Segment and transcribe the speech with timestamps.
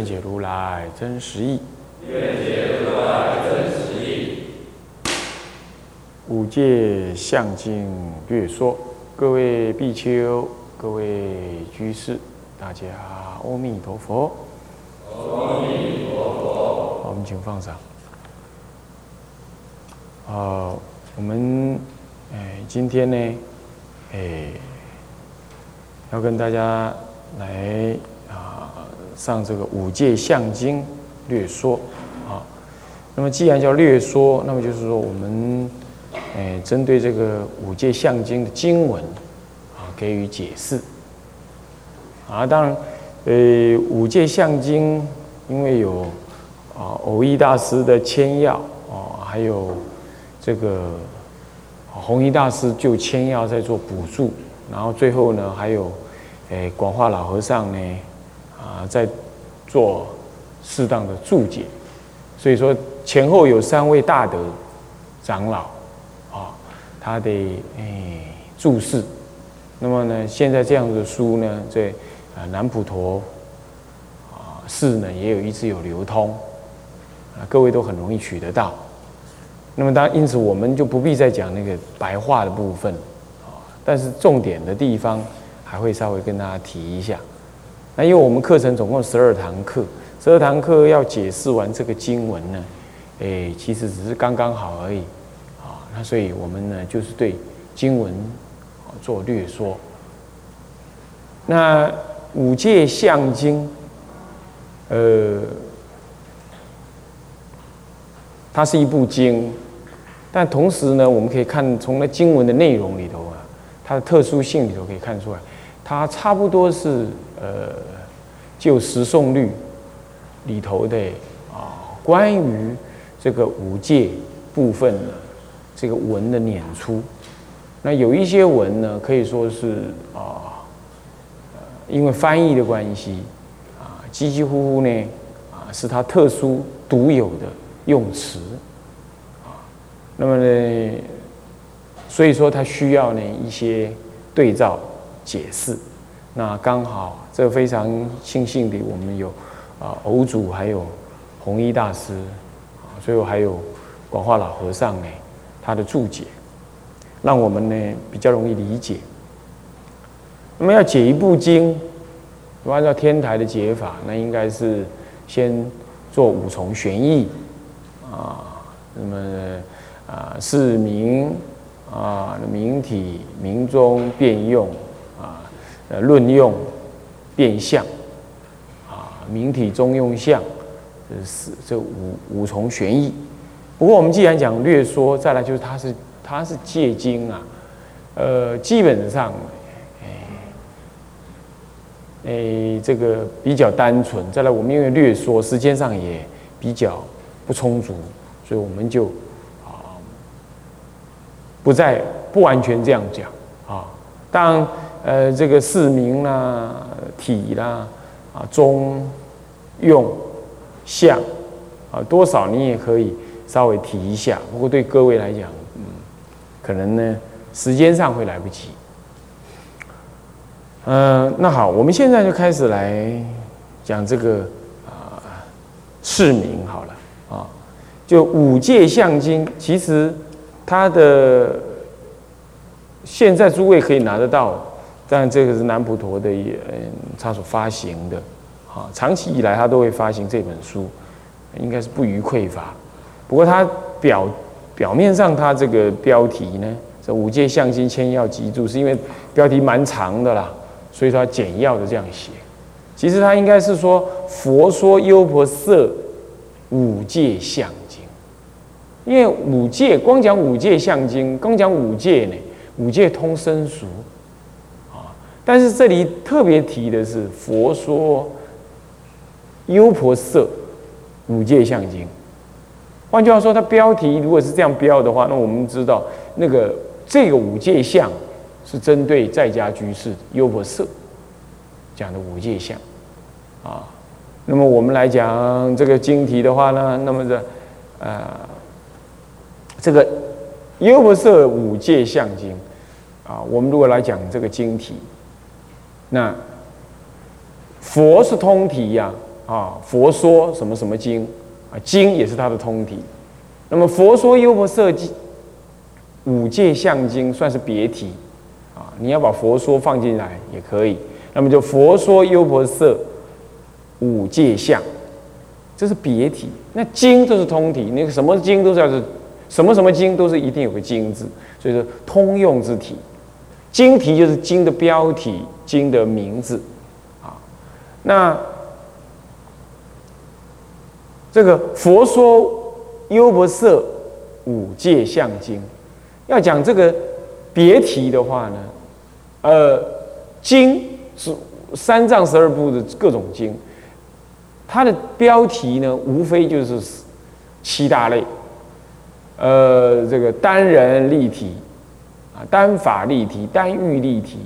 [0.00, 1.60] 愿解如来真实义。
[2.08, 4.44] 愿解如来真实义。
[6.26, 7.86] 五戒相经
[8.26, 8.78] 略说，
[9.14, 12.18] 各位比丘、各位居士，
[12.58, 12.86] 大家
[13.44, 14.34] 阿弥陀佛。
[15.06, 17.02] 阿弥陀佛。
[17.04, 17.76] 好，我们请放上。
[20.26, 20.72] 啊，
[21.14, 21.78] 我们
[22.32, 23.38] 哎，今天呢，
[24.14, 24.52] 哎，
[26.10, 26.90] 要跟大家
[27.38, 27.94] 来
[29.16, 30.84] 上这个五戒相经
[31.28, 31.78] 略说
[32.28, 32.42] 啊。
[33.14, 35.70] 那么既然叫略说，那么就是说我们
[36.36, 39.02] 哎针对这个五戒相经的经文
[39.76, 40.80] 啊给予解释。
[42.30, 42.76] 啊，当然，
[43.24, 45.06] 呃，五戒相经
[45.48, 46.02] 因为有
[46.78, 48.54] 啊偶益大师的签要
[48.88, 49.76] 啊，还有
[50.40, 50.92] 这个
[51.90, 54.32] 弘一大师就签要在做补助，
[54.70, 55.90] 然后最后呢还有。
[56.52, 57.96] 诶，广化老和尚呢，
[58.86, 59.08] 在
[59.66, 60.06] 做
[60.62, 61.62] 适当的注解，
[62.38, 64.44] 所以说前后有三位大德
[65.22, 65.60] 长老，
[66.32, 66.54] 啊，
[67.00, 68.22] 他的诶
[68.58, 69.02] 注释。
[69.78, 71.88] 那么呢，现在这样的书呢，在
[72.36, 73.22] 啊南普陀
[74.32, 76.30] 啊寺呢也有一直有流通，
[77.36, 78.74] 啊，各位都很容易取得到。
[79.74, 82.92] 那么当因此我们就不必再讲那个白话的部分，
[83.44, 85.20] 啊，但是重点的地方。
[85.62, 87.16] 还会稍微跟大家提一下，
[88.00, 89.84] 那因为我们课程总共十二堂课，
[90.24, 92.64] 十二堂课要解释完这个经文呢，
[93.18, 95.00] 诶，其实只是刚刚好而已，
[95.60, 97.36] 啊，那所以我们呢就是对
[97.74, 98.10] 经文
[99.02, 99.76] 做略说。
[101.44, 101.92] 那
[102.32, 103.68] 五戒相经，
[104.88, 105.42] 呃，
[108.50, 109.52] 它是一部经，
[110.32, 113.36] 但同时呢，我们可以看从那经文的内容里头啊，
[113.84, 115.38] 它的特殊性里头可以看出来。
[115.84, 117.08] 它差不多是
[117.40, 117.72] 呃，
[118.60, 119.50] 就十诵律
[120.46, 120.96] 里头的
[121.52, 122.76] 啊，关于
[123.20, 124.10] 这个五戒
[124.54, 125.14] 部分的
[125.74, 127.02] 这个文的演出。
[127.82, 130.62] 那有一些文呢，可以说是啊，
[131.88, 133.22] 因为翻译的关系
[133.80, 135.04] 啊，几几乎乎呢
[135.50, 137.46] 啊，是它特殊独有的
[137.86, 138.38] 用词
[139.42, 139.58] 啊。
[140.16, 140.92] 那么呢，
[142.08, 143.90] 所以说它需要呢一些
[144.34, 144.78] 对照。
[145.22, 145.78] 解释，
[146.34, 147.88] 那刚好这非常
[148.22, 149.28] 庆幸的，我们有
[149.80, 150.84] 啊偶主，还有
[151.42, 152.12] 弘一大师
[152.82, 153.58] 啊，最后还有
[154.10, 155.06] 广化老和尚呢，
[155.62, 156.24] 他的注解，
[157.22, 158.96] 让我们呢比较容易理解。
[160.58, 161.74] 那么要解一部经，
[162.66, 164.84] 按照天台的解法，那应该是
[165.26, 165.64] 先
[166.12, 167.26] 做五重玄义
[168.12, 168.60] 啊，
[168.94, 169.56] 那么
[170.06, 171.34] 啊是名
[171.90, 174.68] 啊名体名中变用。
[175.88, 176.52] 呃，论用
[177.36, 177.84] 变相
[178.88, 180.42] 啊，明体中用相，
[181.08, 183.14] 这是这五五重玄义。
[183.78, 187.40] 不过我们既然讲略说，再来就是它是它是借经啊，
[188.14, 189.32] 呃，基本上，
[190.02, 190.06] 哎，
[192.26, 194.24] 哎，这个比较单纯。
[194.30, 196.24] 再来，我们因为略说时间上也
[196.58, 197.02] 比较
[197.46, 197.94] 不充足，
[198.46, 199.04] 所以我们就
[199.64, 199.96] 啊，
[201.62, 202.02] 不再
[202.32, 203.30] 不完全这样讲
[203.66, 203.86] 啊，
[204.30, 204.68] 当。
[205.02, 206.86] 呃，这个市民啦、
[207.20, 207.86] 体啦、
[208.32, 209.06] 啊中
[209.80, 210.10] 用
[210.86, 211.18] 相
[211.92, 213.14] 啊，多少你也可以
[213.46, 214.38] 稍微提一下。
[214.50, 215.42] 不过对各位来讲，
[215.76, 215.82] 嗯，
[216.62, 217.16] 可能呢
[217.52, 218.70] 时间上会来不及。
[220.86, 223.12] 嗯，那好，我们现在就开始来
[223.84, 224.38] 讲这个
[224.86, 225.20] 啊
[226.02, 226.94] 市名好了
[227.28, 227.46] 啊，
[228.06, 230.12] 就五戒相经，其实
[230.64, 231.54] 它的
[233.04, 234.64] 现在诸位可以拿得到。
[235.12, 236.46] 但这个是南普陀的，嗯，
[237.18, 238.16] 他所发行的，
[238.72, 240.88] 啊，长期以来他都会发行这本书，
[241.58, 242.72] 应该是不予匮乏。
[243.26, 243.68] 不过他
[244.00, 244.28] 表
[244.76, 248.96] 表面上他这个标题呢，这五戒相经千要集注，是因为
[249.34, 250.48] 标题蛮长的啦，
[250.92, 252.30] 所以他简要的这样写。
[252.94, 255.90] 其实他应该是说佛说优婆塞
[256.68, 258.04] 五戒相经，
[259.04, 262.36] 因为五戒光讲五戒相经，光讲五戒呢，
[262.76, 263.86] 五戒通生熟。
[265.52, 268.30] 但是这里特别提的是佛说
[269.66, 270.46] 优婆塞
[271.26, 272.06] 五界相经。
[273.10, 276.04] 换句话说，它标题如果是这样标的话，那我们知道
[276.36, 276.72] 那个
[277.04, 278.08] 这个五界相
[278.64, 280.84] 是针对在家居士优婆塞
[281.96, 282.78] 讲的五界相
[283.64, 283.88] 啊。
[284.46, 287.44] 那么我们来讲这个经题的话呢，那么这
[287.98, 288.22] 呃
[289.80, 290.06] 这个
[290.78, 292.52] 优婆塞五界相经
[293.26, 294.94] 啊，我们如果来讲这个经题，
[296.10, 296.34] 那
[297.80, 299.10] 佛是通体呀
[299.46, 301.26] 啊，佛说什么什么经。
[301.72, 302.98] 啊，经也是它的通体。
[303.68, 305.08] 那么佛说优婆塞经
[306.24, 308.10] 五界相经算是别体
[308.74, 310.96] 啊，你要把佛说放进来也可以。
[311.32, 312.92] 那么就佛说优婆塞
[314.00, 314.82] 五界相，
[315.76, 316.48] 这是别体。
[316.72, 319.00] 那经都是通体，那个什么经都是要是
[319.48, 321.24] 什么什么经都是一定有个经字，
[321.60, 322.96] 所以说通用之体。
[323.72, 326.60] 经题就是经的标题，经的名字
[327.22, 327.36] 啊。
[328.02, 328.36] 那
[331.32, 332.74] 这个佛说
[333.10, 333.80] 优婆塞
[334.44, 335.62] 五界相经，
[336.26, 336.92] 要讲这个
[337.52, 338.56] 别题的话呢，
[339.42, 339.80] 呃，
[340.42, 340.82] 经
[341.16, 341.34] 是
[341.74, 343.56] 三藏十二部的各种经，
[344.66, 346.80] 它的标题呢，无非就是
[347.62, 348.24] 七大类，
[349.36, 351.54] 呃，这个单人立体
[352.48, 354.38] 单法立体，单欲立体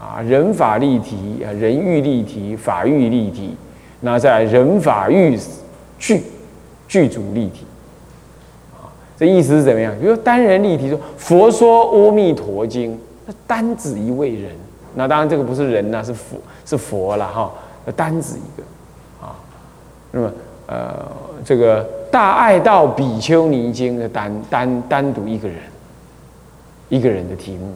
[0.00, 3.56] 啊，人法立体啊，人欲立体，法欲立体，
[4.00, 5.38] 那在人法欲。
[6.00, 6.22] 具
[6.86, 7.66] 具足立体
[8.72, 8.86] 啊，
[9.18, 9.92] 这意思是怎么样？
[10.00, 12.92] 比如单人立体说佛说《阿弥陀经》，
[13.26, 14.52] 那单指一位人，
[14.94, 17.52] 那当然这个不是人呐，是佛是佛了哈，
[17.96, 18.62] 单指一个
[19.26, 19.34] 啊。
[20.12, 20.32] 那么
[20.68, 21.04] 呃，
[21.44, 25.58] 这个《大爱道比丘尼经》的单单单独一个人，
[26.88, 27.72] 一个人的题目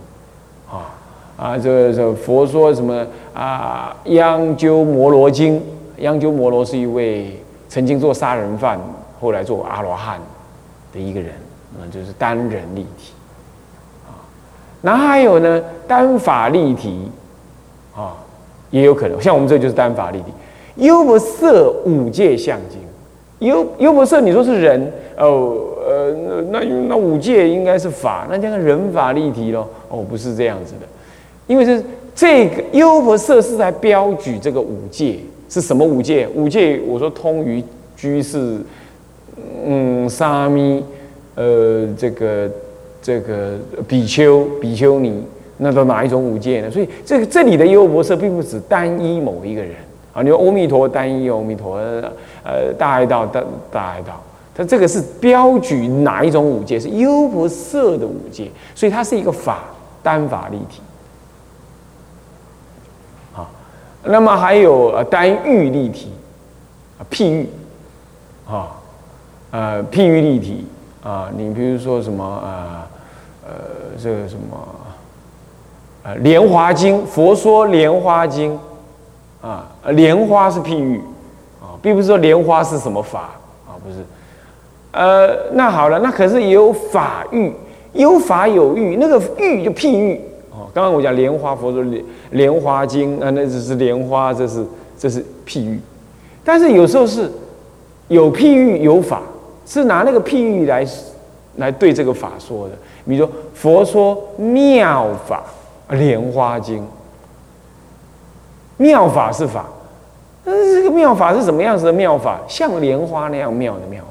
[0.70, 0.94] 啊
[1.36, 3.96] 啊，这这佛说什么啊？
[4.12, 5.58] 《央鸠摩罗经》，
[5.98, 7.38] 央鸠摩罗是一位。
[7.68, 8.78] 曾经做杀人犯，
[9.18, 10.20] 后来做阿罗汉
[10.92, 11.32] 的一个人，
[11.80, 13.14] 那就是单人立体
[14.06, 14.12] 啊。
[14.82, 17.10] 那还有呢，单法立体
[17.96, 18.12] 啊，
[18.70, 19.18] 也有可能。
[19.22, 20.26] 像我们这就是单法立体。
[20.74, 21.50] 优婆塞
[21.86, 22.78] 五界相经，
[23.48, 26.12] 优优婆塞，你说是人哦，呃
[26.50, 29.68] 那那那五界应该是法，那这个人法立体咯？
[29.88, 30.86] 哦，不是这样子的，
[31.46, 31.82] 因为是
[32.14, 35.18] 这个优婆塞是在标举这个五界。
[35.48, 36.26] 是什么五戒？
[36.34, 37.62] 五戒，我说通于
[37.94, 38.56] 居士，
[39.66, 40.82] 嗯，沙弥，
[41.34, 42.50] 呃，这个
[43.02, 45.22] 这个比丘、比丘尼，
[45.58, 46.70] 那都哪一种五戒呢？
[46.70, 49.72] 所以这个这里的优婆塞并不只单一某一个人
[50.14, 50.22] 啊。
[50.22, 51.76] 你说阿弥陀单一阿弥陀，
[52.42, 54.22] 呃，大爱道大大爱道，
[54.54, 56.78] 它这个是标举哪一种五戒？
[56.78, 59.60] 是优婆塞的五戒，所以它是一个法
[60.02, 60.82] 单法立体。
[63.34, 63.48] 啊
[64.04, 66.12] 那么还有呃单欲立体
[66.98, 67.48] 啊譬喻
[68.46, 68.76] 啊
[69.52, 70.66] 呃譬喻立体
[71.02, 72.86] 啊你比如说什么啊
[73.46, 73.52] 呃
[74.02, 74.68] 这个什么
[76.02, 78.58] 呃莲花经佛说莲花经
[79.40, 81.00] 啊莲花是譬喻
[81.60, 83.30] 啊并不是说莲花是什么法
[83.66, 84.04] 啊不是
[84.92, 87.52] 呃那好了那可是也有法欲
[87.94, 90.68] 有法有欲那个欲就譬喻哦。
[90.72, 94.64] 刚刚我讲莲花佛说莲莲花经啊，那只是莲花，这是
[94.98, 95.80] 这是譬喻。
[96.44, 97.30] 但是有时候是
[98.08, 99.22] 有譬喻有法，
[99.66, 100.86] 是拿那个譬喻来
[101.56, 102.74] 来对这个法说的。
[103.06, 105.42] 比如说佛说妙法
[105.90, 106.86] 莲花经，
[108.76, 109.66] 妙法是法，
[110.44, 112.40] 但是这个妙法是什么样子的妙法？
[112.48, 114.08] 像莲花那样妙的妙法。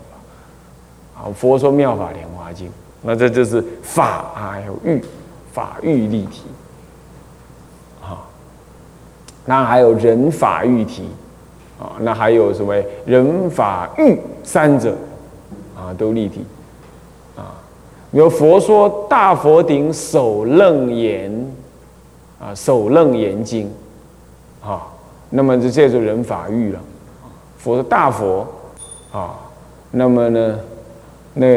[1.16, 2.70] 啊，佛说妙法莲花经，
[3.02, 5.04] 那这就是法啊，还有欲。
[5.54, 6.44] 法欲立体，
[8.02, 8.24] 啊，
[9.44, 11.10] 那还有人法欲体，
[11.78, 12.74] 啊，那还有什么
[13.06, 14.96] 人法欲三者，
[15.76, 16.46] 啊，都立体，
[17.36, 17.52] 啊，
[18.12, 21.54] 有佛说大佛顶首楞严，
[22.40, 23.70] 啊，首楞严经，
[24.64, 24.88] 啊，
[25.30, 26.80] 那么这这就人法欲了，
[27.58, 28.48] 佛说大佛，
[29.12, 29.36] 啊，
[29.92, 30.60] 那么呢，
[31.34, 31.48] 那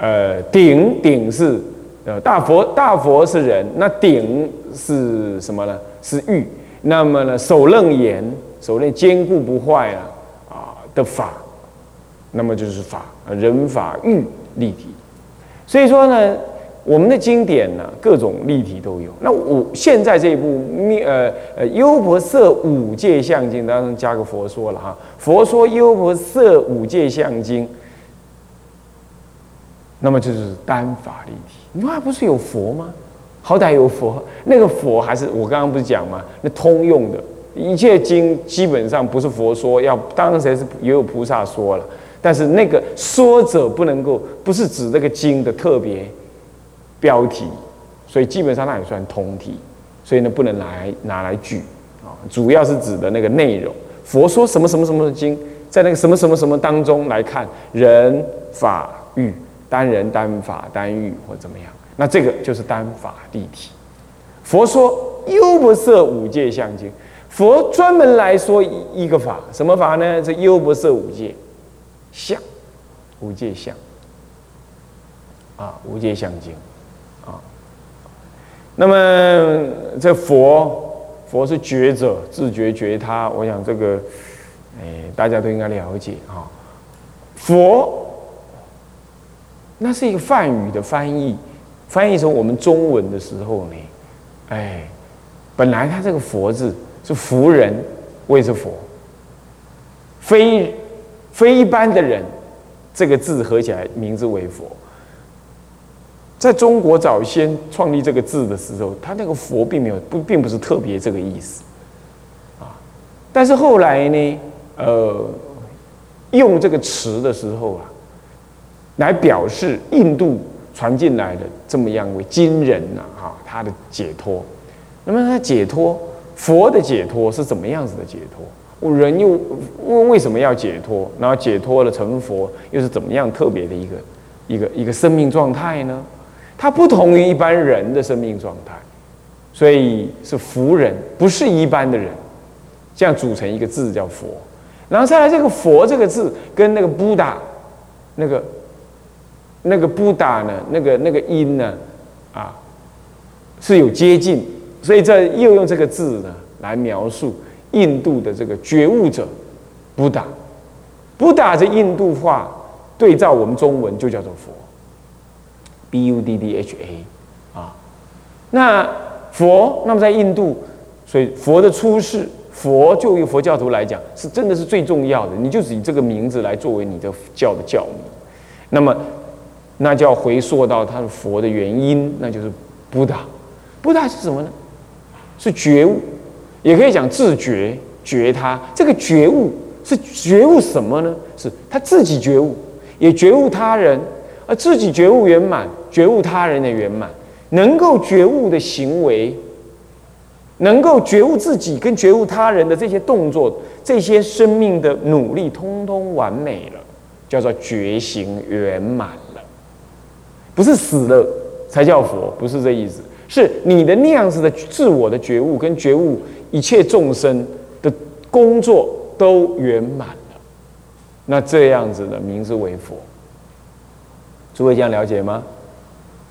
[0.00, 1.58] 呃顶顶是。
[2.06, 5.78] 呃，大佛大佛是人，那顶是什么呢？
[6.00, 6.46] 是玉。
[6.80, 8.24] 那么呢，手楞严，
[8.58, 10.08] 手楞坚固不坏啊
[10.48, 10.56] 啊
[10.94, 11.34] 的法，
[12.32, 14.24] 那么就是法，人法玉
[14.56, 14.86] 立体。
[15.66, 16.34] 所以说呢，
[16.84, 19.10] 我们的经典呢，各种立体都有。
[19.20, 27.68] 那我现在这一部灭呃呃优婆塞五界相经当中加个佛说了哈，佛说优婆塞五界相经，
[30.00, 31.58] 那么就是单法立体。
[31.72, 32.92] 你说不是有佛吗？
[33.42, 36.22] 好歹有佛，那个佛还是我刚刚不是讲吗？
[36.42, 37.18] 那通用的
[37.54, 41.84] 一切经基本上不是佛说，要当然是也有菩萨说了，
[42.20, 46.06] 但是那个说者不能够不是指那个经的特别
[47.00, 47.46] 标题，
[48.06, 49.58] 所以基本上那也算通体，
[50.04, 51.62] 所以呢不能拿来拿来举
[52.04, 53.74] 啊，主要是指的那个内容。
[54.04, 55.36] 佛说什么什么什么的经，
[55.70, 59.32] 在那个什么什么什么当中来看人法欲
[59.70, 63.70] 单人单法单欲或怎么样，那这个就是单法立体。
[64.42, 66.92] 佛说优不色五界相经。
[67.28, 68.60] 佛专门来说
[68.92, 70.20] 一个法，什么法呢？
[70.20, 71.32] 这优不色五界
[72.10, 72.36] 相，
[73.20, 73.72] 五界相
[75.56, 76.52] 啊，五界相经
[77.24, 77.38] 啊。
[78.74, 79.68] 那么
[80.00, 83.28] 这佛，佛是觉者，自觉觉他。
[83.30, 84.00] 我想这个，
[84.82, 86.50] 哎，大家都应该了解啊。
[87.36, 88.09] 佛，
[89.82, 91.36] 那是一个梵语的翻译，
[91.88, 93.76] 翻译成我们中文的时候呢，
[94.50, 94.88] 哎，
[95.56, 96.72] 本来它这个佛字。
[97.02, 97.74] 是福人，
[98.26, 98.70] 谓之佛。
[100.20, 100.72] 非
[101.32, 102.22] 非一般的人，
[102.94, 104.70] 这个字合起来名字为佛。
[106.38, 111.62] 在中国早先创立这个字的时候，他那个佛并没有不并不是特别这个意思，
[112.60, 112.76] 啊。
[113.32, 114.38] 但是后来呢，
[114.76, 115.26] 呃，
[116.32, 117.89] 用这个词的时候啊，
[119.00, 120.38] 来表示印度
[120.74, 124.44] 传进来的这么样为金人呐，哈，他的解脱。
[125.04, 125.98] 那么他解脱。
[126.36, 128.42] 佛的解脱是怎么样子的解脱？
[128.78, 129.38] 我人又
[129.84, 131.10] 为为什么要解脱？
[131.18, 133.96] 然后解脱了成佛，又是怎么样特别的一个
[134.46, 136.02] 一个一个生命状态呢？
[136.56, 138.72] 它不同于一般人的生命状态，
[139.52, 142.08] 所以是福人，不是一般的人。
[142.96, 144.28] 这样组成一个字叫佛，
[144.88, 147.36] 然后再来这个佛这个字跟那个布达
[148.14, 148.42] 那个
[149.62, 151.74] 那个布达呢，那个那个音呢，
[152.32, 152.56] 啊，
[153.60, 154.46] 是有接近。
[154.82, 157.34] 所以这又用这个字呢来描述
[157.72, 159.28] 印度的这个觉悟者，
[159.94, 160.24] 布达，
[161.18, 162.50] 布达这印度话
[162.96, 164.50] 对照我们中文就叫做佛
[165.90, 167.04] ，B U D D H A，
[167.60, 167.76] 啊，
[168.52, 168.88] 那
[169.30, 170.56] 佛那么在印度，
[171.04, 177.96] 所以佛的出世，佛就于佛教徒来讲是真的是最重要的，你就是以这个名字来作为你的教的教名，
[178.70, 178.96] 那么
[179.82, 182.52] 那就要回溯到他的佛的原因，那就是
[182.90, 183.20] 布达，
[183.80, 184.48] 布达是什么呢？
[185.38, 185.98] 是觉悟，
[186.62, 188.60] 也可以讲自觉觉他。
[188.74, 189.50] 这个觉悟
[189.82, 191.16] 是觉悟什么呢？
[191.34, 192.54] 是他自己觉悟，
[192.98, 193.98] 也觉悟他人，
[194.46, 197.08] 而自己觉悟圆满，觉悟他人的圆满。
[197.48, 199.34] 能够觉悟的行为，
[200.58, 206.80] 能够觉悟自己跟觉悟他人的这些动作，这些生命的努力，通通完美了，
[207.30, 209.08] 叫做觉醒圆满。
[210.60, 211.26] 不是死了
[211.70, 213.00] 才叫佛，不是这意思。
[213.28, 217.46] 是你的那样子的自我的觉悟，跟觉悟一切众生
[217.80, 217.90] 的
[218.30, 220.40] 工作都圆满了，
[221.24, 222.94] 那这样子的名字为佛。
[224.52, 225.42] 诸位这样了解吗？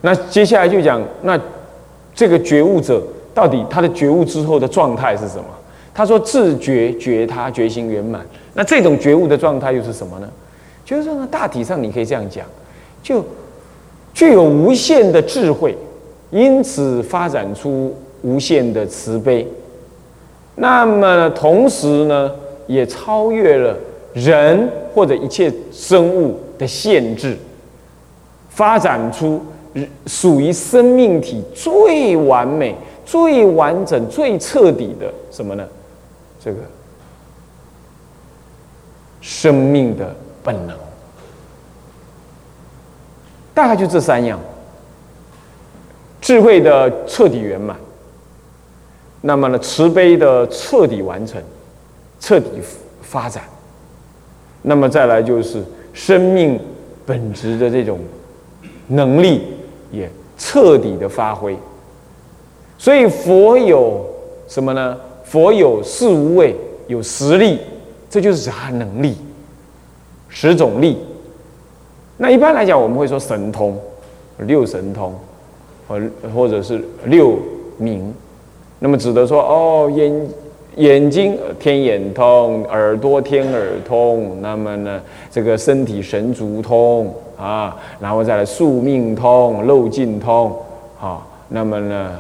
[0.02, 1.36] 那接下来就讲，那
[2.14, 3.02] 这个觉悟者
[3.34, 5.46] 到底他的觉悟之后的状态是什么？
[5.92, 10.30] 他说自觉觉他觉醒圆满，那这种觉悟的状态又是什么呢？
[10.86, 12.46] 就是说呢，大体上你可以这样讲，
[13.02, 13.26] 就
[14.14, 15.78] 具有无限的智慧。
[16.32, 19.48] 因此发展出无限的慈悲，
[20.54, 22.32] 那么同时呢，
[22.68, 23.76] 也超越了
[24.14, 27.36] 人或者一切生物的限制，
[28.50, 29.42] 发展出
[30.06, 35.68] 属于生命体最完美、最完整、最彻底的什么呢？
[36.40, 36.60] 这个
[39.20, 40.78] 生命的本能，
[43.54, 44.40] 大概就这三样。
[46.22, 47.78] 智慧的彻底圆满，
[49.22, 51.42] 那么呢，慈悲的彻底完成，
[52.20, 52.48] 彻底
[53.02, 53.44] 发展，
[54.62, 55.64] 那么再来就是
[55.94, 56.60] 生命
[57.06, 58.00] 本质的这种
[58.88, 59.44] 能力
[59.92, 61.58] 也彻底的发挥。
[62.78, 64.06] 所以佛有
[64.48, 64.98] 什么呢？
[65.24, 66.56] 佛有四无畏，
[66.88, 67.60] 有实力，
[68.10, 69.16] 这就是他能力，
[70.28, 70.98] 十种力。
[72.20, 73.76] 那一般来讲，我们会说神通，
[74.38, 75.12] 六神通。
[75.90, 76.00] 或
[76.36, 77.40] 或者是六
[77.80, 78.14] 明，
[78.78, 80.30] 那么指的说哦眼
[80.76, 90.56] 眼睛天眼通，耳朵天耳通，那么呢这个身体神足通啊，然后再来宿命通、漏尽通
[91.02, 92.16] 啊，那么呢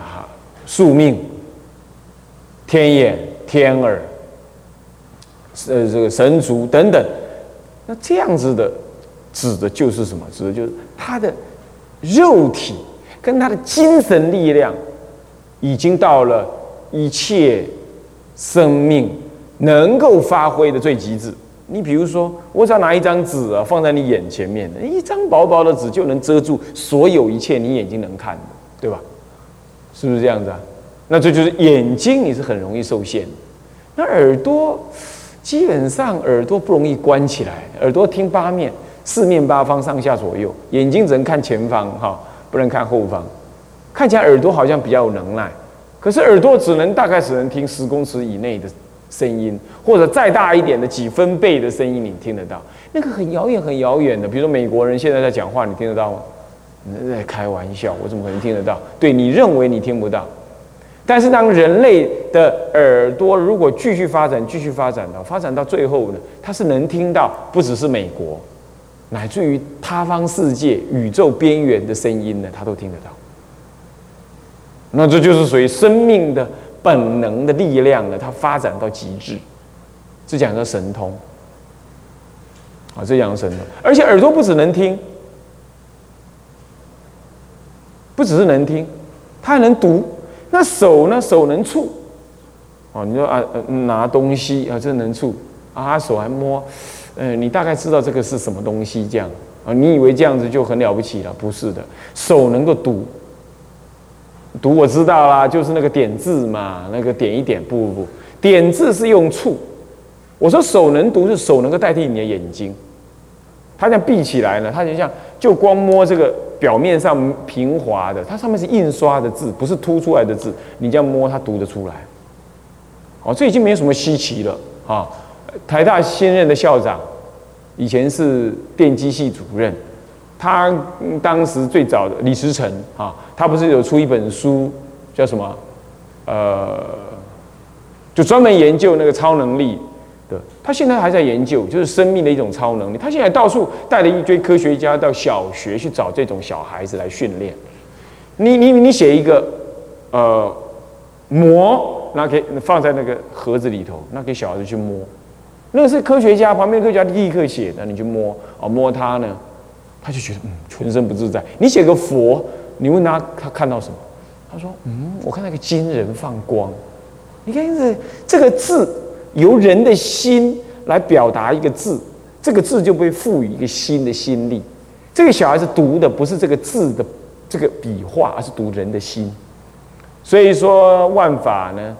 [0.66, 1.24] 宿命
[2.66, 4.02] 天眼天耳，
[5.68, 7.06] 呃这个神足等等，
[7.86, 8.72] 那这样子的
[9.34, 10.26] 指的就是什么？
[10.32, 11.34] 指的就是他的
[12.02, 12.76] 肉体。
[13.22, 14.74] 跟他的精神力量，
[15.60, 16.48] 已经到了
[16.90, 17.66] 一切
[18.34, 19.12] 生命
[19.58, 21.34] 能够发挥的最极致。
[21.68, 28.42] 你比如说，我只要拿一张纸啊，放在你眼前面，一张薄薄的纸就能遮住所有一切你眼睛能看的，
[28.80, 29.02] 对吧？
[29.94, 30.58] 是不是这样子啊？
[31.10, 33.28] 那这就是眼睛，你是很容易受限。
[33.98, 34.80] 那耳朵，
[35.44, 38.72] 基本上耳朵不容易关起来，耳朵听八面、
[39.10, 42.20] 四面八方、上下左右，眼睛只能看前方，哈，
[42.52, 43.24] 不能看后方。
[43.92, 45.50] 看起来耳朵好像比较有能耐，
[46.00, 48.70] 可是耳朵只能大概只能听十公尺以内的。
[49.10, 52.62] 声音，或者再大一点的几分贝的声音，你听得到？
[52.92, 56.20] 那个很遥远、很遥远的，比如说美国人现在在讲话，你听得到吗？
[56.84, 58.80] 你在开玩笑，我怎么可能听得到？
[59.00, 60.28] 对你认为你听不到，
[61.08, 68.40] 但是当人类的耳朵如果继续发展、继续发展到发展到最后呢，它是能听到不只是美国，
[69.10, 73.12] 乃至于他方世界、宇宙边缘的声音呢，他都听得到。
[74.92, 76.48] 那这就是属于生命的。
[76.82, 79.38] 本能的力量呢，它发展到极致，
[80.26, 81.12] 这讲的神通
[82.96, 83.60] 啊，这讲神通。
[83.84, 84.98] 而且耳朵不只能听，
[88.16, 88.88] 不只是能听，
[89.42, 90.08] 它还能读。
[90.52, 91.20] 那手呢？
[91.20, 91.92] 手能触。
[92.94, 95.36] 哦，你说啊，拿东西啊，这能触
[95.74, 96.64] 啊，手还摸。
[97.22, 99.30] 嗯，你大概知道这个是什么东西，这样
[99.66, 99.74] 啊？
[99.74, 101.36] 你以为这样子就很了不起了？
[101.38, 101.84] 不是的，
[102.16, 103.06] 手能够读。
[104.62, 108.08] 读我知道啦，就是那个点字嘛，那个点一点，不不不，
[108.40, 109.58] 点字是用触。
[110.38, 112.74] 我说手能读，是手能够代替你的眼睛。
[113.78, 120.54] 它这样闭起来呢，它就像就光摸这个表面上平滑的，它上面是印刷的字，不是凸出来的字。
[120.78, 121.96] 你这样摸，它读得出来。
[123.24, 124.58] 哦，这已经没有什么稀奇了
[124.88, 125.06] 啊！
[125.68, 127.00] 台大新任的校长，
[127.78, 129.74] 以前是电机系主任。
[130.38, 130.74] 他
[131.22, 132.66] 当时最早的李时成
[132.96, 134.72] 啊，他不是有出一本书
[135.14, 135.54] 叫什么？
[136.26, 136.82] 呃，
[138.16, 139.78] 就专门研究那个超能力
[140.30, 140.40] 的。
[140.64, 142.98] 他现在还在研究，就是生命的一种超能力。
[142.98, 147.54] 他现在到处带了一堆科学家到小学去找这种小孩子来训练。
[148.38, 149.46] 你你你写一个
[150.12, 150.56] 呃
[151.28, 155.00] 膜，那给放在那个盒子里头，那给小孩子去摸。
[155.72, 159.38] 那是科学家旁边科学家立刻写的，你去摸啊摸他呢。
[160.02, 161.44] 他就觉得嗯，全身不自在。
[161.58, 162.44] 你写个佛，
[162.78, 163.96] 你问他，他看到什么？
[164.50, 166.72] 他说嗯，我看那个金人放光。
[167.44, 168.90] 你看这这个字
[169.34, 172.00] 由人的心来表达一个字，
[172.42, 174.64] 这个字就被赋予一个新的心力。
[175.14, 177.06] 这个小孩子读的不是这个字的
[177.50, 179.30] 这个笔画，而是读人的心。
[180.24, 181.96] 所以说万法呢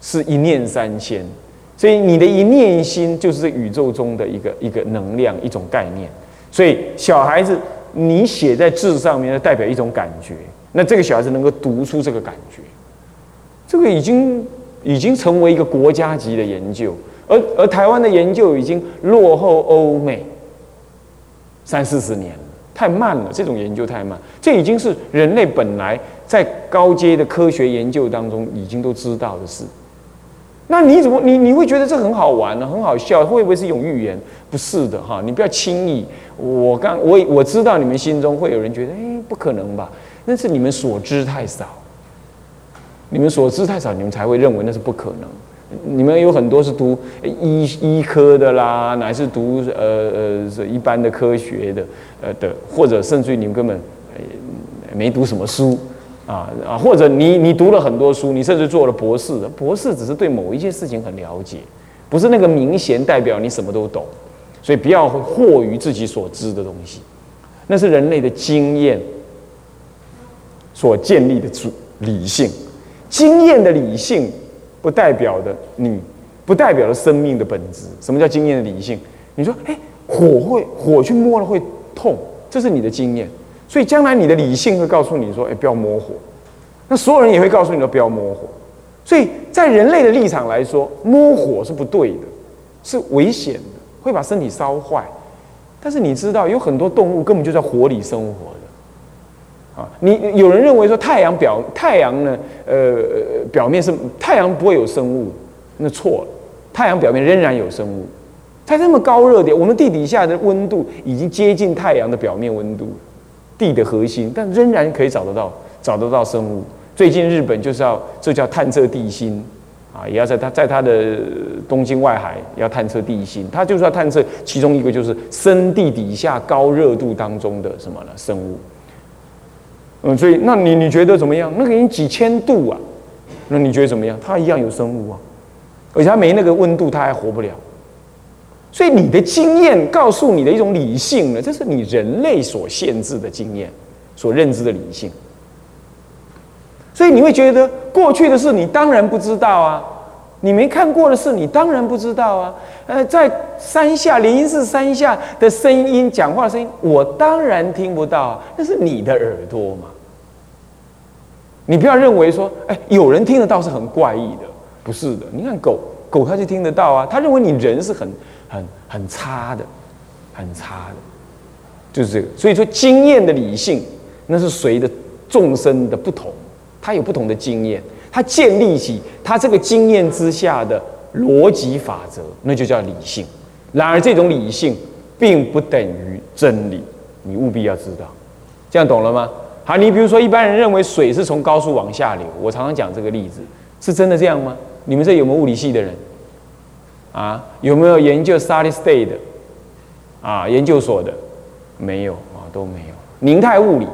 [0.00, 1.24] 是一念三千，
[1.76, 6.08] 所以你的一念心就是宇宙中的一个一个能量，一种概念。
[6.52, 7.58] 所以小孩子，
[7.92, 10.34] 你写在字上面，代表一种感觉。
[10.72, 12.62] 那这个小孩子能够读出这个感觉，
[13.66, 14.46] 这个已经
[14.84, 16.94] 已经成为一个国家级的研究。
[17.26, 20.24] 而而台湾的研究已经落后欧美
[21.64, 22.38] 三四十年了，
[22.74, 23.30] 太慢了。
[23.32, 29.64] 这种研究太慢，这已经是人类本来在高阶的科学研究当中已经都知道的事。
[30.66, 32.66] 那你怎么你你会觉得这很好玩呢？
[32.66, 33.24] 很好笑？
[33.24, 34.18] 会不会是一种预言？
[34.50, 36.04] 不是的哈，你不要轻易。
[36.36, 39.90] 我刚我我知道你们心中会有人觉得，哎，不可能吧？
[40.24, 41.66] 那是你们所知太少，
[43.10, 45.28] 你们所知太少，你们才会认为那是不可能。
[45.84, 51.84] 你们有很多是读医医科的啦，乃是读呃呃一般的科学的
[52.22, 53.78] 呃的，或者甚至于你们根本
[54.94, 55.78] 没读什么书。
[56.26, 61.58] 啊啊，或者你你读了很多书，你甚至做了博士，博士只是对某一件事情很了解，
[62.08, 64.04] 不是那个明显代表你什么都懂，
[64.62, 67.00] 所以不要惑于自己所知的东西，
[67.66, 69.00] 那是人类的经验
[70.72, 72.50] 所建立的主理性，
[73.10, 74.30] 经验的理性
[74.80, 76.00] 不代表的你，
[76.46, 77.82] 不代表了生命的本质。
[78.00, 78.98] 什么叫经验的理性？
[79.34, 81.60] 你说，哎，火会火去摸了会
[81.94, 82.16] 痛，
[82.48, 83.28] 这是你的经验。
[83.68, 86.14] 所以将来你的理性会告诉你说：“哎，不要摸火。”
[86.88, 88.40] 那所有人也会告诉你说：“不要摸火。”
[89.04, 92.26] 所以在人类的立场来说，摸火是不对的，
[92.82, 93.60] 是危险的，
[94.02, 95.04] 会把身体烧坏。
[95.82, 99.82] 但是你知道，有很多动物根本就在火里生活的。
[99.82, 103.02] 啊，你有人认为说太阳表太阳呢，呃，
[103.52, 105.32] 表面是太阳不会有生物，
[105.78, 106.28] 那错了。
[106.72, 108.06] 太阳表面仍然有生物。
[108.64, 112.88] 它这么高热点，我们地底下的温度已经接近太阳的表面温度。
[113.64, 115.50] 地的核心，但仍然可以找得到，
[115.80, 116.62] 找得到生物。
[116.94, 119.42] 最近日本就是要，这叫探测地心，
[119.94, 121.16] 啊，也要在它在它的
[121.66, 128.10] 东京外海要探测地心，它就是要探测其中一个就是深地底下高热度当中的什么呢？
[128.16, 128.58] 生物。
[130.02, 131.50] 嗯，所以那你你觉得怎么样？
[131.56, 132.76] 那个已经几千度啊，
[133.48, 134.18] 那你觉得怎么样？
[134.24, 135.18] 它一样有生物啊，
[135.94, 137.48] 而且他没那个温度，他还活不了。
[138.74, 143.70] 所以你的经验告诉你的一种理性呢，这是你人类所限制的经验，
[144.16, 145.08] 所认知的理性。
[146.92, 149.84] 所以你会觉得过去的事你当然不知道啊，
[150.40, 152.54] 你没看过的事你当然不知道啊。
[152.88, 159.86] 呃，在山下灵音寺山下的声音，讲话声音，我当然听不到，啊那是你的耳朵嘛。
[161.66, 164.42] 你不要认为说，哎，有人听得到是很怪异的，
[164.82, 165.26] 不是的。
[165.30, 165.78] 你看狗
[166.10, 168.10] 狗它就听得到啊，它认为你人是很。
[168.54, 169.64] 很很差的，
[170.32, 170.96] 很差的，
[171.92, 172.28] 就是这个。
[172.36, 173.82] 所以说，经验的理性，
[174.28, 174.88] 那是随着
[175.28, 176.32] 众生的不同，
[176.80, 180.80] 他有不同的经验，他建立起他这个经验之下的
[181.16, 183.26] 逻辑法则，那就叫理性。
[183.72, 184.76] 然而，这种理性
[185.18, 186.80] 并不等于真理，
[187.24, 188.06] 你务必要知道。
[188.70, 189.28] 这样懂了吗？
[189.64, 193.40] 好，你比如说，一般人认为水是从高速往下流，我常常讲这个例子，
[193.80, 194.56] 是真的这样吗？
[194.84, 195.92] 你们这有没有物理系的人？
[197.14, 199.14] 啊，有没有研究 solid state 的
[200.20, 200.48] 啊？
[200.48, 201.14] 研究所的
[201.78, 202.94] 没有啊，都没有。
[203.20, 203.86] 凝态物理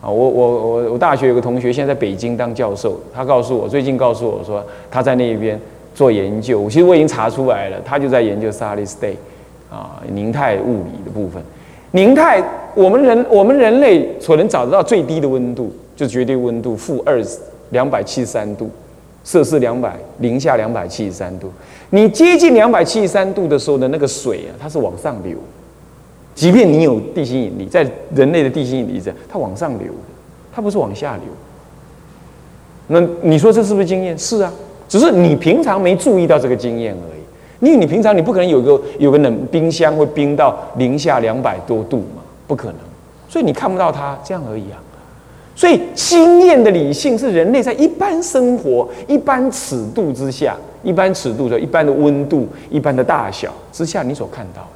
[0.00, 5.60] 啊，我我我我大学有个同学现在在北京当教授，他告诉我最近告诉我说他在那边
[5.94, 9.16] 做研究，其实我已经查出来了，他就在研究 solid state
[9.70, 11.42] 啊，凝态物理的部分。
[11.90, 12.42] 凝态，
[12.74, 17.22] 我们人我们人类所能找得到最低的温度，就绝对温度负二
[17.68, 18.70] 两百七十三度。
[19.24, 21.50] 摄氏两百零下两百七十三度，
[21.90, 25.36] 你接近两百七十三度的时候的那个水啊，它是往上流。
[26.34, 29.88] 即便你有地心引力，在人类的地心引力下，它往上流，
[30.52, 31.24] 它不是往下流。
[32.88, 34.18] 那你说这是不是经验？
[34.18, 34.52] 是啊，
[34.88, 37.66] 只是你平常没注意到这个经验而已。
[37.66, 42.76] 因为你平常你不可能有个有个冷冰箱会冰到零下两百多度嘛，不可能，
[43.26, 44.76] 所以你看不到它这样而已啊。
[45.56, 54.68] 所以，经验的理性是人类在一般生活、一般尺度之下、一般尺度的一般的温度、一般的大小之下，你所看到的。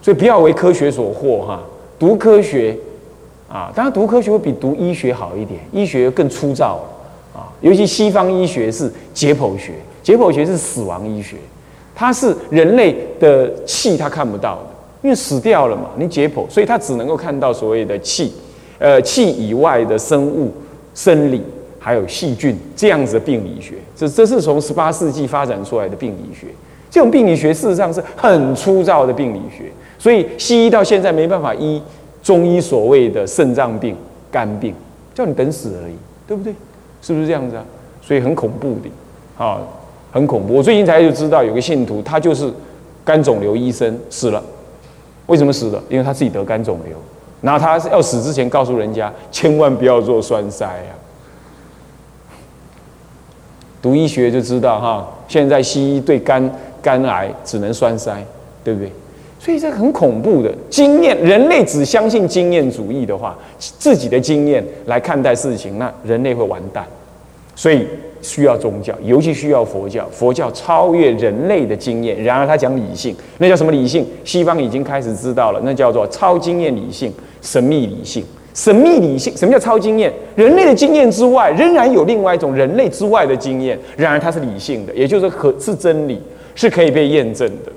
[0.00, 1.60] 所以，不要为科学所惑哈！
[1.98, 2.76] 读科学
[3.48, 6.80] 啊，当然读科学会比读医学好一点，医学更粗糙
[7.34, 7.50] 啊。
[7.60, 9.72] 尤其西方医学是解剖学，
[10.04, 11.36] 解剖学是死亡医学，
[11.96, 14.66] 它是人类的气，它看不到的，
[15.02, 18.32] 因为死掉了嘛，你解剖，所以它只能够看到所谓的气。
[18.80, 20.50] 呃，气以外的生物、
[20.94, 21.42] 生理，
[21.78, 26.46] 还有细菌这样子的病理学，这这是从十八世纪发展出来的病理学。
[26.90, 31.80] 这种病理学事实上是很粗糙的病理学，所以西医到现在没办法医
[32.22, 33.94] 中医所谓的肾脏病、
[34.32, 34.74] 肝病，
[35.14, 35.92] 叫你等死而已，
[36.26, 36.54] 对不对？
[37.02, 37.64] 是不是这样子啊？
[38.00, 38.90] 所以很恐怖的，
[39.44, 39.60] 啊，
[40.10, 40.54] 很恐怖。
[40.54, 42.50] 我最近才就知道有个信徒，他就是
[43.04, 44.42] 肝肿瘤医生死了，
[45.26, 45.82] 为什么死了？
[45.90, 46.96] 因为他自己得肝肿瘤。
[47.42, 50.92] 然后他要死之前告诉人家，千万不要做栓塞啊！
[53.80, 56.50] 读医学就知道哈，现在西医对肝
[56.82, 58.22] 肝癌只能栓塞，
[58.62, 58.92] 对不对？
[59.38, 61.16] 所以这很恐怖的经验。
[61.16, 66.86] 人类只相信经验主义的话，自己的经验来看待事情，那人类会完蛋。
[67.56, 67.88] 所以
[68.22, 70.08] 需要宗教，尤其需要佛教。
[70.10, 74.06] 佛教超越人类的经验，然而他讲理性，那叫什么理性？
[74.24, 77.12] 西方已经开始知道了，那叫做超经验理性。
[77.42, 80.12] 神秘理性，神秘理性，什么叫超经验？
[80.36, 86.20] 人类的经验之外，仍然有另外一种人类之外的经验，然而它是理性的，也就是可是真理，
[86.54, 87.72] 是可以被验证的。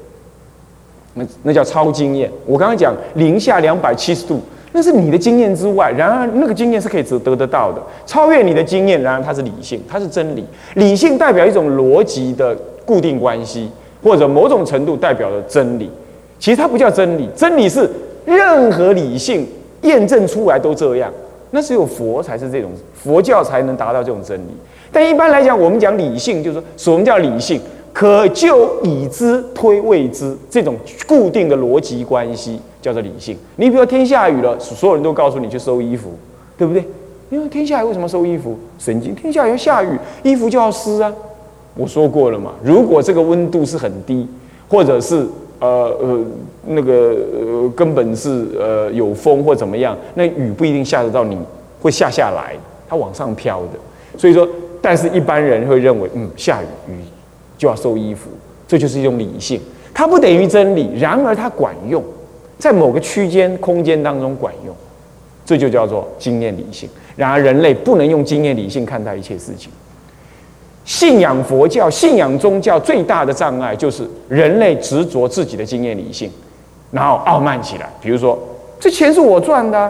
[1.14, 2.30] 那那叫超经验。
[2.46, 4.42] 我刚刚讲零下两百七十度，
[4.74, 10.44] 那是你的经验之外，然而那个经验是可以得得得到的，超越你的经验，然而它是理性，它是真理。
[10.76, 12.56] 理性代表一种逻辑的
[12.86, 13.70] 固定关系，
[14.04, 15.90] 或者某种程度代表了真理。
[16.40, 17.90] 其实它不叫真理，真理是。
[18.26, 19.46] 任何理性
[19.82, 21.12] 验证出来都这样，
[21.52, 24.56] 那只有佛才是这种佛教才能达到这种真理。
[24.94, 27.60] 但一般来讲，我们讲理性，就是说什么叫理性？
[27.94, 30.76] 可就已知推未知这种
[31.08, 33.38] 固定的逻辑关系叫做理性。
[33.56, 36.12] 你比如天下雨了，所有人都告诉你去收衣服，
[36.58, 36.84] 对不对？
[37.30, 38.58] 因为天下雨为什么收衣服？
[38.78, 41.14] 神经，天下雨要下雨，衣服就要湿啊。
[41.76, 44.28] 我说过了嘛，如果这个温度是很低，
[44.68, 45.26] 或者是。
[45.60, 46.20] 呃呃，
[46.68, 51.38] 那个呃，根本是呃有风或怎么样，那雨不一定下得到，你
[51.82, 52.54] 会下下来，
[52.86, 53.80] 它往上飘的。
[54.18, 54.46] 所以说，
[54.82, 56.96] 但是一般人会认为，嗯，下雨雨
[57.64, 58.30] 就要收衣服，
[58.68, 59.58] 这就是一种理性，
[59.94, 62.04] 它不等于真理，然而它管用，
[62.60, 64.76] 在某个区间空间当中管用，
[65.46, 66.90] 这就叫做经验理性。
[67.16, 69.72] 然而人类不能用经验理性看待一切事情。
[70.84, 76.30] 信仰佛教、信仰宗教最大的障碍就是人类执着自己的经验理性，
[76.92, 77.90] 然后傲慢起来。
[78.02, 78.38] 比如说，
[78.78, 79.90] 这钱是我赚的，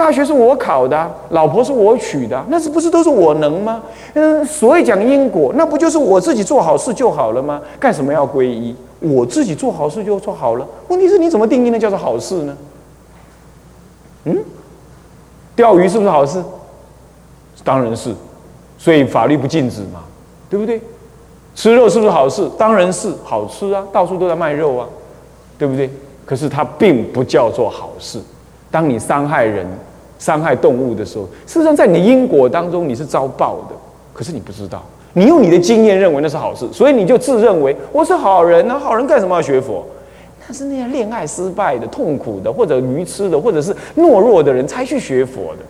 [0.00, 3.82] 大学是我考的，老婆是我娶的，那是不是都是我能吗？
[4.14, 7.60] 嗯，所以讲因果，那不就是我自己做好事就好了吗？
[7.78, 8.74] 干什么要皈依？
[9.00, 10.66] 我自己做好事就做好了。
[10.88, 12.56] 问题是你怎么定义那叫做好事呢？
[14.24, 14.38] 嗯，
[15.54, 16.42] 钓鱼是不是好事？
[17.62, 18.14] 当然是，
[18.78, 20.00] 所以法律不禁止嘛，
[20.48, 20.80] 对不对？
[21.54, 22.50] 吃肉是不是好事？
[22.56, 24.88] 当然是好吃啊，到处都在卖肉啊，
[25.58, 25.90] 对不对？
[26.24, 28.18] 可是它并不叫做好事。
[28.70, 29.66] 当你伤害人、
[30.20, 33.74] 伤害动物的时候，事实上在你的因果当中你是遭报的，
[34.12, 34.80] 可是你不知道。
[35.12, 38.78] 你用你的经验认为那是好事，所以你就自认为我是好人那。
[38.78, 39.84] 好人干什么要学佛？
[40.46, 45.64] 那是那些恋爱失败的、痛苦的，或者愚痴的，或者是懦弱的人才去学佛的。